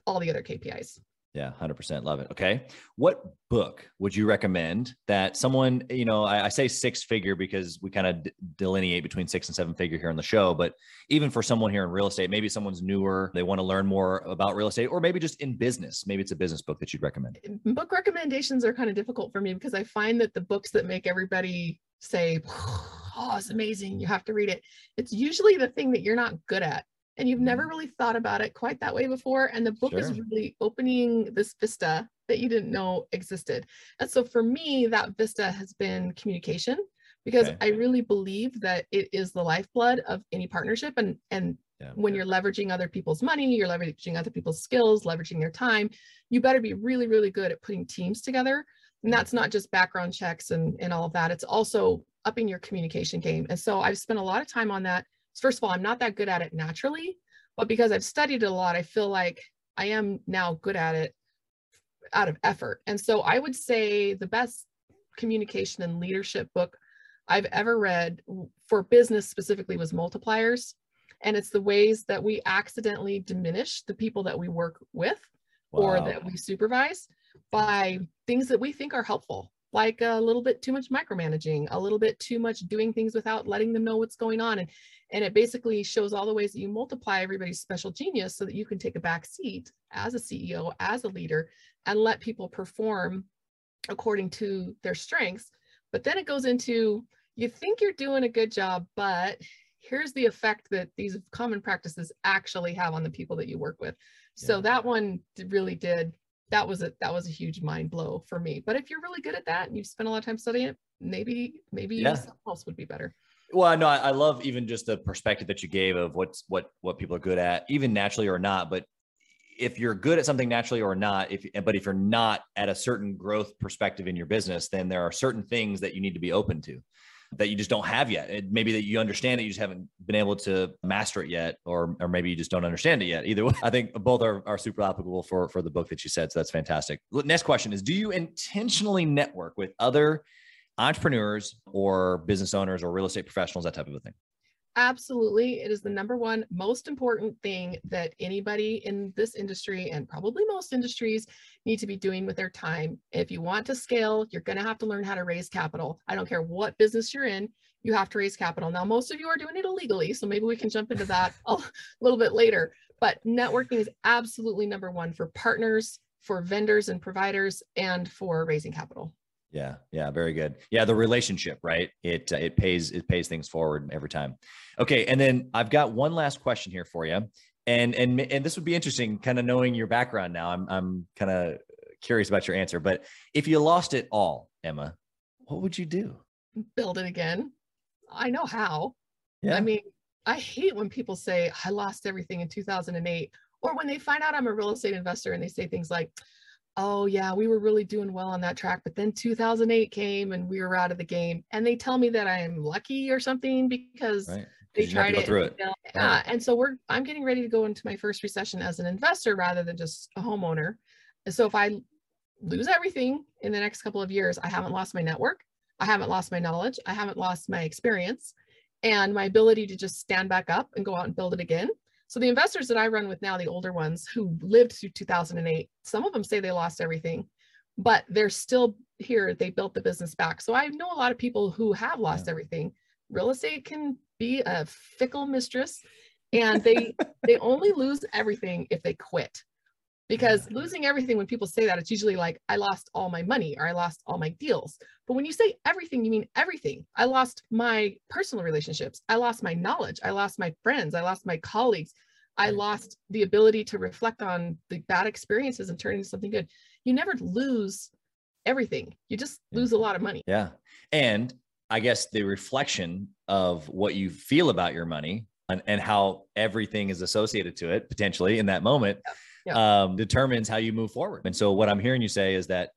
[0.07, 0.99] all the other KPIs.
[1.35, 2.29] Yeah, 100% love it.
[2.31, 2.63] Okay.
[2.95, 7.81] What book would you recommend that someone, you know, I, I say six figure because
[7.83, 10.75] we kind of d- delineate between six and seven figure here on the show, but
[11.09, 14.19] even for someone here in real estate, maybe someone's newer, they want to learn more
[14.19, 17.03] about real estate, or maybe just in business, maybe it's a business book that you'd
[17.03, 17.37] recommend.
[17.65, 20.87] Book recommendations are kind of difficult for me because I find that the books that
[20.87, 24.63] make everybody say, oh, it's amazing, you have to read it,
[24.97, 26.85] it's usually the thing that you're not good at
[27.17, 27.71] and you've never mm-hmm.
[27.71, 29.47] really thought about it quite that way before.
[29.53, 30.01] And the book sure.
[30.01, 33.67] is really opening this vista that you didn't know existed.
[34.01, 36.79] And so for me, that vista has been communication
[37.25, 37.57] because okay.
[37.61, 40.95] I really believe that it is the lifeblood of any partnership.
[40.97, 41.93] And, and yeah.
[41.95, 45.91] when you're leveraging other people's money, you're leveraging other people's skills, leveraging their time,
[46.31, 48.65] you better be really, really good at putting teams together.
[49.03, 51.31] And that's not just background checks and, and all of that.
[51.31, 53.47] It's also upping your communication game.
[53.51, 55.07] And so I've spent a lot of time on that
[55.41, 57.17] first of all, I'm not that good at it naturally,
[57.57, 59.43] but because I've studied it a lot, I feel like
[59.77, 61.15] I am now good at it
[62.13, 62.81] out of effort.
[62.87, 64.67] And so I would say the best
[65.17, 66.77] communication and leadership book
[67.29, 68.23] I've ever read
[68.69, 70.75] for business specifically was Multipliers.
[71.23, 75.21] And it's the ways that we accidentally diminish the people that we work with
[75.73, 75.81] wow.
[75.81, 77.09] or that we supervise
[77.51, 81.79] by things that we think are helpful like a little bit too much micromanaging, a
[81.79, 84.61] little bit too much doing things without letting them know what's going on.
[84.61, 84.71] And,
[85.11, 88.55] and it basically shows all the ways that you multiply everybody's special genius so that
[88.55, 91.51] you can take a back seat as a CEO, as a leader,
[91.87, 93.25] and let people perform
[93.89, 95.51] according to their strengths.
[95.91, 99.39] But then it goes into you think you're doing a good job, but
[99.81, 103.77] here's the effect that these common practices actually have on the people that you work
[103.81, 103.97] with.
[104.37, 104.47] Yeah.
[104.47, 106.13] So that one really did
[106.51, 108.63] that was a that was a huge mind blow for me.
[108.65, 110.69] But if you're really good at that and you've spent a lot of time studying
[110.69, 112.15] it, maybe maybe yeah.
[112.15, 113.15] something else would be better.
[113.53, 116.71] Well, no, I, I love even just the perspective that you gave of what's what
[116.81, 118.71] what people are good at, even naturally or not.
[118.71, 118.85] But
[119.59, 122.75] if you're good at something naturally or not, if but if you're not at a
[122.75, 126.21] certain growth perspective in your business, then there are certain things that you need to
[126.21, 126.83] be open to
[127.39, 128.31] that you just don't have yet.
[128.31, 131.57] It, maybe that you understand it, you just haven't been able to master it yet,
[131.65, 133.27] or or maybe you just don't understand it yet.
[133.27, 136.11] Either way, I think both are, are super applicable for for the book that you
[136.11, 136.33] said.
[136.33, 137.01] So that's fantastic.
[137.13, 140.23] Next question is: Do you intentionally network with other
[140.79, 144.15] entrepreneurs or business owners or real estate professionals, that type of a thing?
[144.77, 145.61] Absolutely.
[145.61, 150.43] It is the number one most important thing that anybody in this industry and probably
[150.49, 151.27] most industries
[151.65, 152.99] need to be doing with their time.
[153.13, 156.01] If you want to scale, you're going to have to learn how to raise capital.
[156.09, 157.49] I don't care what business you're in,
[157.85, 158.71] you have to raise capital.
[158.71, 161.35] Now, most of you are doing it illegally, so maybe we can jump into that
[161.47, 161.59] a
[162.01, 162.75] little bit later.
[163.01, 168.73] But networking is absolutely number one for partners, for vendors and providers, and for raising
[168.73, 169.13] capital.
[169.55, 170.57] Yeah, yeah, very good.
[170.73, 171.89] Yeah, the relationship, right?
[172.03, 174.35] It uh, it pays it pays things forward every time.
[174.81, 177.29] Okay, and then I've got one last question here for you,
[177.69, 180.51] and and and this would be interesting, kind of knowing your background now.
[180.51, 181.59] I'm I'm kind of
[182.03, 184.97] curious about your answer, but if you lost it all, Emma,
[185.47, 186.17] what would you do?
[186.75, 187.53] Build it again.
[188.13, 188.97] I know how.
[189.41, 189.55] Yeah.
[189.55, 189.83] I mean,
[190.27, 193.31] I hate when people say I lost everything in 2008
[193.63, 196.11] Or when they find out I'm a real estate investor and they say things like,
[196.77, 200.49] oh yeah, we were really doing well on that track, but then 2008 came and
[200.49, 201.45] we were out of the game.
[201.53, 204.47] And they tell me that I'm lucky or something because Right.
[204.75, 205.29] they 'Cause you to tried it.
[205.29, 205.61] it.
[205.95, 208.87] Yeah, and so we're I'm getting ready to go into my first recession as an
[208.87, 210.75] investor rather than just a homeowner.
[211.27, 211.81] And so if I
[212.43, 215.45] lose everything in the next couple of years, I haven't lost my network,
[215.79, 218.35] I haven't lost my knowledge, I haven't lost my experience,
[218.83, 221.71] and my ability to just stand back up and go out and build it again.
[222.15, 225.69] So the investors that I run with now, the older ones who lived through 2008,
[225.83, 227.27] some of them say they lost everything,
[227.77, 229.35] but they're still here.
[229.35, 230.41] They built the business back.
[230.41, 232.71] So I know a lot of people who have lost everything.
[233.11, 235.83] Real estate can be a fickle mistress
[236.33, 236.95] and they
[237.27, 239.43] they only lose everything if they quit.
[240.09, 243.57] Because losing everything when people say that it's usually like I lost all my money
[243.59, 244.79] or I lost all my deals.
[245.07, 246.85] But when you say everything, you mean everything.
[246.97, 249.01] I lost my personal relationships.
[249.09, 250.01] I lost my knowledge.
[250.05, 250.95] I lost my friends.
[250.95, 251.95] I lost my colleagues.
[252.37, 256.49] I lost the ability to reflect on the bad experiences and turn into something good.
[256.85, 257.91] You never lose
[258.45, 258.95] everything.
[259.09, 260.23] You just lose a lot of money.
[260.27, 260.49] Yeah.
[260.93, 261.33] And
[261.71, 266.91] I guess the reflection of what you feel about your money and, and how everything
[266.91, 268.99] is associated to it potentially in that moment
[269.53, 271.23] Um, determines how you move forward.
[271.27, 272.71] And so what I'm hearing you say is that,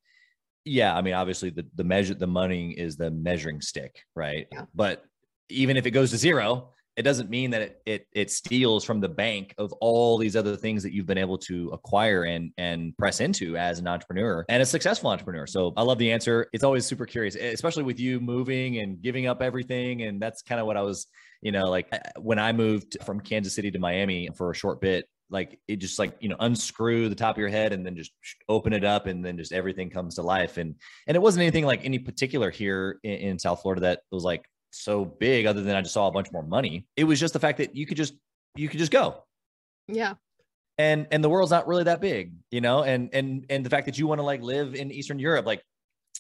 [0.66, 4.48] yeah, I mean, obviously the, the measure, the money is the measuring stick, right?
[4.52, 4.66] Yeah.
[4.76, 5.06] But
[5.50, 9.00] even if it goes to zero, it doesn't mean that it, it it steals from
[9.00, 12.98] the bank of all these other things that you've been able to acquire and and
[12.98, 15.46] press into as an entrepreneur and a successful entrepreneur.
[15.46, 16.50] So I love the answer.
[16.54, 20.02] It's always super curious, especially with you moving and giving up everything.
[20.02, 21.06] And that's kind of what I was,
[21.42, 24.82] you know, like uh, when I moved from Kansas City to Miami for a short
[24.82, 27.96] bit, like it just like you know unscrew the top of your head and then
[27.96, 28.12] just
[28.48, 30.58] open it up and then just everything comes to life.
[30.58, 30.76] And
[31.08, 34.46] and it wasn't anything like any particular here in, in south florida that was like
[34.72, 36.86] so big other than i just saw a bunch more money.
[36.96, 38.14] It was just the fact that you could just
[38.56, 39.24] you could just go.
[39.88, 40.16] Yeah.
[40.78, 42.84] and and the world's not really that big you know?
[42.84, 45.62] And and and the fact that you want to like live in eastern europe like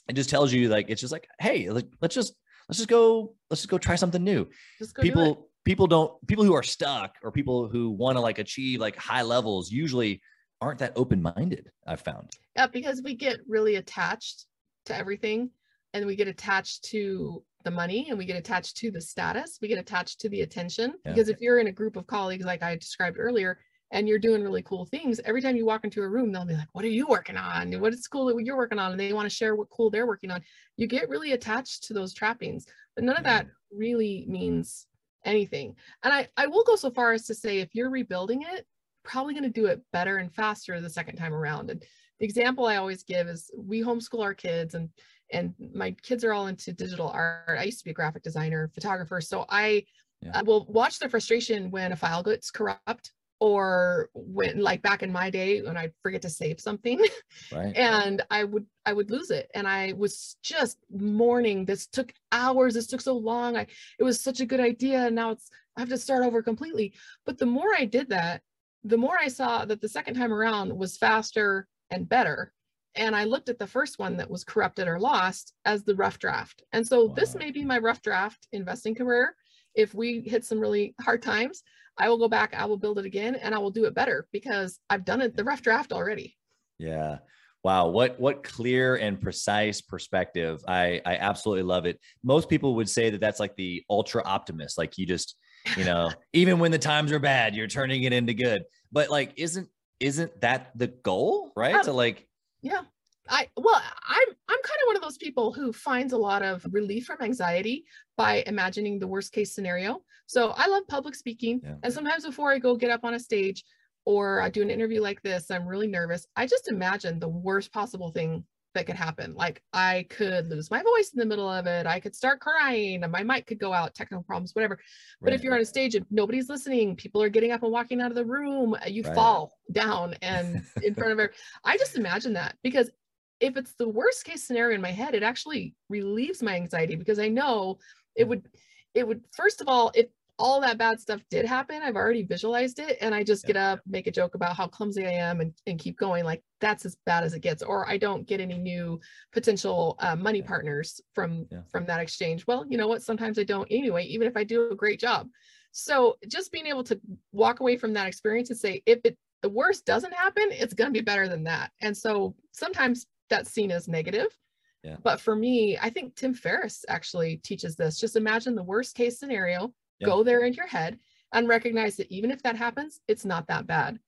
[0.10, 2.34] it just tells you like it's just like hey like, let's just
[2.70, 4.48] let's just go let's just go try something new.
[4.80, 5.12] Just go do it.
[5.12, 8.95] people people don't people who are stuck or people who want to like achieve like
[8.95, 10.21] high levels usually
[10.62, 14.45] aren't that open-minded i've found Yeah, because we get really attached
[14.86, 15.51] to everything
[15.93, 19.60] and we get attached to the money and we get attached to the status.
[19.62, 20.93] We get attached to the attention.
[21.06, 21.12] Yeah.
[21.12, 23.60] Because if you're in a group of colleagues, like I described earlier,
[23.91, 26.53] and you're doing really cool things, every time you walk into a room, they'll be
[26.53, 27.73] like, What are you working on?
[27.80, 28.91] What is cool that you're working on?
[28.91, 30.41] And they want to share what cool they're working on.
[30.75, 33.47] You get really attached to those trappings, but none of mm-hmm.
[33.47, 34.88] that really means
[35.25, 35.75] anything.
[36.03, 38.65] And I, I will go so far as to say if you're rebuilding it,
[39.03, 41.69] probably going to do it better and faster the second time around.
[41.69, 41.84] And
[42.19, 44.89] the example I always give is we homeschool our kids and
[45.32, 47.58] and my kids are all into digital art.
[47.60, 49.84] I used to be a graphic designer, photographer, so I,
[50.21, 50.41] Yeah.
[50.41, 55.30] Will watch the frustration when a file gets corrupt or when like back in my
[55.30, 57.06] day when I forget to save something
[57.52, 57.76] right.
[57.76, 61.65] and I would I would lose it and I was just mourning.
[61.65, 63.56] This took hours this took so long.
[63.56, 63.67] I
[64.00, 66.93] it was such a good idea and now it's I have to start over completely.
[67.26, 68.41] But the more I did that
[68.84, 72.54] the more I saw that the second time around was faster and better
[72.95, 76.17] and I looked at the first one that was corrupted or lost as the rough
[76.17, 76.63] draft.
[76.73, 79.36] And so this may be my rough draft investing career
[79.76, 81.62] if we hit some really hard times
[81.97, 84.27] I will go back I will build it again and I will do it better
[84.31, 86.36] because I've done it the rough draft already.
[86.79, 87.17] Yeah.
[87.63, 87.88] Wow.
[87.89, 90.62] What what clear and precise perspective.
[90.67, 91.99] I i absolutely love it.
[92.23, 95.36] Most people would say that that's like the ultra optimist like you just
[95.75, 98.63] you know even when the times are bad you're turning it into good.
[98.91, 101.75] But like isn't isn't that the goal right?
[101.75, 102.27] Um, to like
[102.62, 102.81] Yeah.
[103.30, 103.76] I well,
[104.08, 107.22] I'm I'm kind of one of those people who finds a lot of relief from
[107.22, 107.86] anxiety
[108.16, 110.02] by imagining the worst case scenario.
[110.28, 111.62] So I love public speaking.
[111.63, 111.76] Yeah.
[111.84, 113.63] And sometimes before I go get up on a stage
[114.06, 116.26] or I do an interview like this, I'm really nervous.
[116.36, 119.34] I just imagine the worst possible thing that could happen.
[119.34, 121.88] Like I could lose my voice in the middle of it.
[121.88, 123.04] I could start crying.
[123.04, 124.78] and My mic could go out, technical problems, whatever.
[125.22, 128.02] But if you're on a stage and nobody's listening, people are getting up and walking
[128.02, 129.16] out of the room, you Right.
[129.16, 131.32] fall down and in front of her.
[131.63, 132.92] I just imagine that because
[133.39, 137.19] if it's the worst case scenario in my head, it actually relieves my anxiety because
[137.19, 137.78] I know
[138.15, 138.47] it would,
[138.93, 140.08] it would, first of all, if
[140.39, 143.47] all that bad stuff did happen, I've already visualized it and I just Yeah.
[143.47, 146.26] get up, make a joke about how clumsy I am and, and keep going.
[146.26, 147.63] Like that's as bad as it gets.
[147.63, 149.00] Or I don't get any new
[149.32, 150.47] potential uh, money Yeah.
[150.47, 151.62] partners from, Yeah.
[151.71, 152.45] from that exchange.
[152.45, 153.02] Well, you know what?
[153.02, 155.28] Sometimes I don't anyway, even if I do a great job.
[155.71, 157.00] So just being able to
[157.32, 160.91] walk away from that experience and say, if it the worst doesn't happen, it's going
[160.91, 161.71] to be better than that.
[161.82, 164.38] And so sometimes that's seen as negative.
[164.84, 164.98] Yeah.
[165.04, 168.00] But for me, I think Tim Ferriss actually teaches this.
[168.00, 170.06] Just imagine the worst case scenario, Yeah.
[170.08, 171.00] go there in your head,
[171.34, 174.00] and recognize that even if that happens, it's not that bad.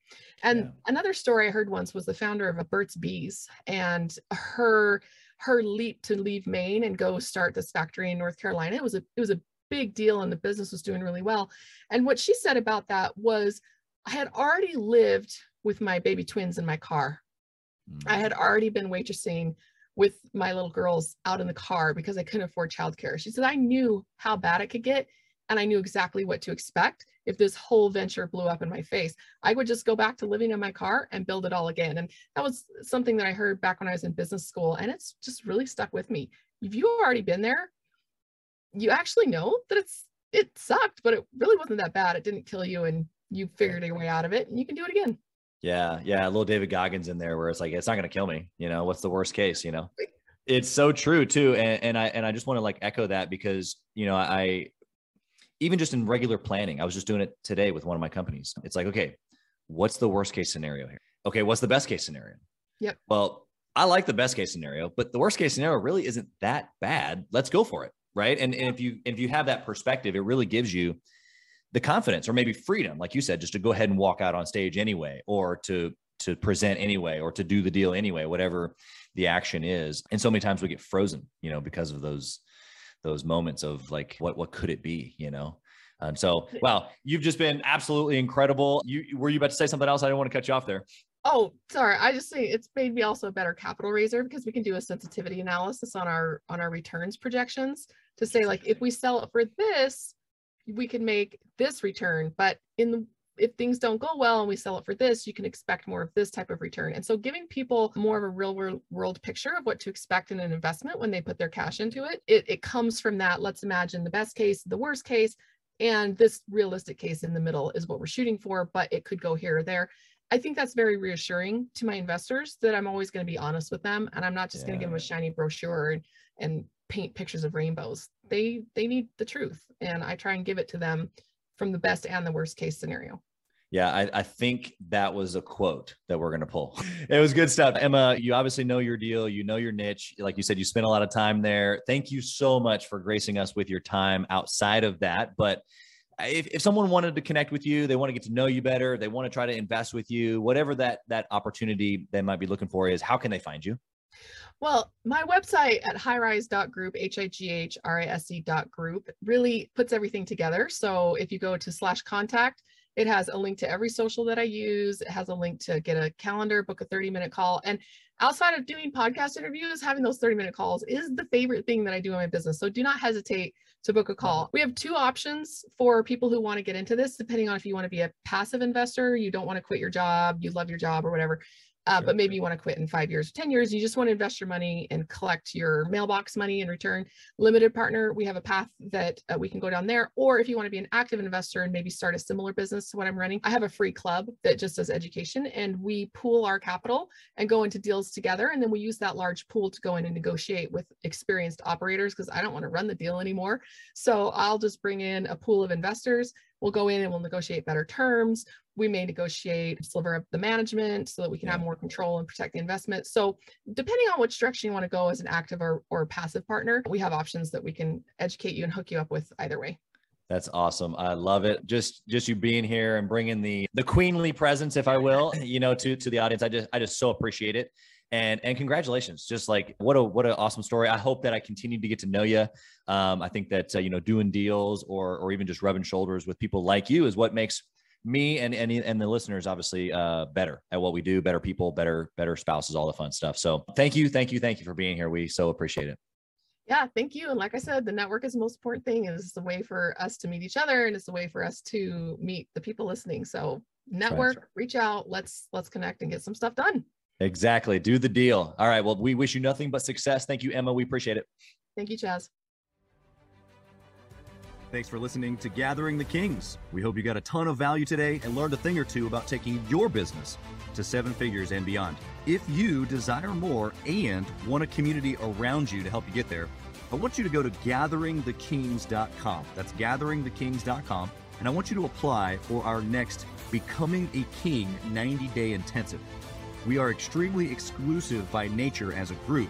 [0.43, 0.71] And Yeah.
[0.87, 5.01] another story I heard once was the founder of a Burt's Bees and her
[5.41, 8.75] her leap to leave Maine and go start this factory in North Carolina.
[8.75, 11.49] It was a it was a big deal and the business was doing really well.
[11.91, 13.61] And what she said about that was
[14.05, 17.21] I had already lived with my baby twins in my car.
[18.05, 18.21] I Mm.
[18.21, 19.55] had already been waitressing
[19.95, 23.19] with my little girls out in the car because I couldn't afford childcare.
[23.19, 25.07] She said I knew how bad it could get
[25.49, 28.81] and I knew exactly what to expect if this whole venture blew up in my
[28.81, 29.15] face.
[29.43, 31.97] I would just go back to living in my car and build it all again.
[31.97, 34.89] And that was something that I heard back when I was in business school and
[34.89, 36.29] it's just really stuck with me.
[36.61, 37.71] If you've already been there,
[38.73, 42.15] you actually know that it's it sucked, but it really wasn't that bad.
[42.15, 44.75] It didn't kill you and you figured your way out of it and you can
[44.75, 45.17] do it again.
[45.61, 48.27] Yeah, yeah, little David Goggins in there, where it's like it's not going to kill
[48.27, 48.49] me.
[48.57, 49.65] You know, what's the worst case?
[49.65, 49.89] You know,
[50.45, 53.29] it's so true too, and, and I and I just want to like echo that
[53.29, 54.69] because you know I
[55.59, 58.09] even just in regular planning, I was just doing it today with one of my
[58.09, 58.53] companies.
[58.63, 59.15] It's like, okay,
[59.67, 61.01] what's the worst case scenario here?
[61.25, 62.35] Okay, what's the best case scenario?
[62.79, 62.97] Yep.
[63.09, 66.69] Well, I like the best case scenario, but the worst case scenario really isn't that
[66.79, 67.25] bad.
[67.31, 68.39] Let's go for it, right?
[68.39, 70.95] And, and if you if you have that perspective, it really gives you
[71.71, 74.35] the confidence or maybe freedom, like you said, just to go ahead and walk out
[74.35, 78.75] on stage anyway, or to to present anyway, or to do the deal anyway, whatever
[79.15, 80.03] the action is.
[80.11, 82.39] And so many times we get frozen, you know, because of those
[83.03, 85.59] those moments of like, what what could it be, you know?
[86.01, 88.81] Um, so, wow, you've just been absolutely incredible.
[88.85, 90.01] You were you about to say something else?
[90.03, 90.85] I didn't want to cut you off there.
[91.25, 91.97] Oh, sorry.
[91.99, 94.75] I just think it's made me also a better capital raiser because we can do
[94.75, 99.21] a sensitivity analysis on our on our returns projections to say like if we sell
[99.21, 100.13] it for this,
[100.73, 102.33] we can make this return.
[102.37, 103.05] But in the
[103.39, 106.01] if things don't go well and we sell it for this, you can expect more
[106.01, 106.93] of this type of return.
[106.93, 110.31] And so giving people more of a real world, world picture of what to expect
[110.31, 113.41] in an investment when they put their cash into it, it, it comes from that.
[113.41, 115.35] Let's imagine the best case, the worst case,
[115.79, 119.21] and this realistic case in the middle is what we're shooting for, but it could
[119.21, 119.89] go here or there.
[120.31, 123.71] I think that's very reassuring to my investors that I'm always going to be honest
[123.71, 126.03] with them and I'm not just going to give them a shiny brochure and,
[126.39, 128.09] and paint pictures of rainbows.
[128.29, 131.09] They they need the truth and I try and give it to them
[131.57, 133.21] from the best and the worst case scenario.
[133.71, 136.79] Yeah, I, I think that was a quote that we're going to pull.
[137.09, 137.75] It was good stuff.
[137.79, 139.27] Emma, you obviously know your deal.
[139.27, 140.15] You know your niche.
[140.19, 141.81] Like you said, you spent a lot of time there.
[141.87, 145.35] Thank you so much for gracing us with your time outside of that.
[145.37, 145.61] But
[146.19, 148.61] if, if someone wanted to connect with you, they want to get to know you
[148.61, 152.39] better, they want to try to invest with you, whatever that that opportunity they might
[152.39, 153.79] be looking for is, how can they find you?
[154.61, 160.67] Well, my website at highrise.group, H-I-G-H-R-I-S-E dot group really puts everything together.
[160.69, 162.61] So if you go to slash contact,
[162.97, 164.99] it has a link to every social that I use.
[164.99, 167.61] It has a link to get a calendar, book a 30 minute call.
[167.63, 167.79] And
[168.19, 171.93] outside of doing podcast interviews, having those 30 minute calls is the favorite thing that
[171.93, 172.59] I do in my business.
[172.59, 174.19] So do not hesitate to book a mm-hmm.
[174.19, 174.49] call.
[174.51, 177.65] We have two options for people who want to get into this, depending on if
[177.65, 180.51] you want to be a passive investor, you don't want to quit your job, you
[180.51, 181.39] love your job or whatever.
[181.89, 184.07] Uh, but maybe you want to quit in five years, 10 years, you just want
[184.07, 187.03] to invest your money and collect your mailbox money in return.
[187.39, 190.11] Limited partner, we have a path that uh, we can go down there.
[190.15, 192.91] Or if you want to be an active investor and maybe start a similar business
[192.91, 196.11] to what I'm running, I have a free club that just does education and we
[196.13, 198.49] pool our capital and go into deals together.
[198.49, 202.13] And then we use that large pool to go in and negotiate with experienced operators
[202.13, 203.61] because I don't want to run the deal anymore.
[203.95, 206.33] So I'll just bring in a pool of investors.
[206.61, 208.45] We'll go in and we'll negotiate better terms.
[208.79, 212.19] We may negotiate a sliver up the management so that we can have more control
[212.19, 213.05] and protect the investment.
[213.05, 213.37] So
[213.73, 216.81] depending on which direction you want to go as an active or, or passive partner,
[216.87, 219.77] we have options that we can educate you and hook you up with either way.
[220.29, 220.95] That's awesome.
[220.97, 221.65] I love it.
[221.65, 225.59] Just just you being here and bringing the the queenly presence, if I will, you
[225.59, 226.41] know, to to the audience.
[226.41, 227.71] I just I just so appreciate it.
[228.11, 229.25] And and congratulations.
[229.25, 230.87] Just like what a what an awesome story.
[230.87, 232.47] I hope that I continue to get to know you.
[232.87, 236.27] Um, I think that uh, you know doing deals or or even just rubbing shoulders
[236.27, 237.63] with people like you is what makes
[238.05, 241.71] me and and and the listeners obviously uh better at what we do better people
[241.71, 244.73] better better spouses all the fun stuff so thank you thank you thank you for
[244.73, 245.97] being here we so appreciate it
[246.67, 247.29] Yeah, thank you.
[247.31, 249.07] And like I said, the network is the most important thing.
[249.07, 251.43] and It's a way for us to meet each other and it's a way for
[251.43, 253.25] us to meet the people listening.
[253.25, 253.61] So right.
[254.03, 256.85] network, reach out, let's let's connect and get some stuff done.
[257.19, 260.51] exactly do the deal all right well we wish you nothing but success thank you
[260.51, 261.25] emma we appreciate it
[261.75, 262.29] Thank you, Chaz.
[264.71, 266.59] Thanks for listening to Gathering the Kings.
[266.71, 269.07] We hope you got a ton of value today and learned a thing or two
[269.07, 270.37] about taking your business
[270.75, 271.97] to seven figures and beyond.
[272.27, 276.47] If you desire more and want a community around you to help you get there,
[276.91, 279.45] I want you to go to gatheringthekings.com.
[279.55, 281.11] That's gatheringthekings.com.
[281.39, 285.99] And I want you to apply for our next Becoming a King 90 day intensive.
[286.67, 289.49] We are extremely exclusive by nature as a group,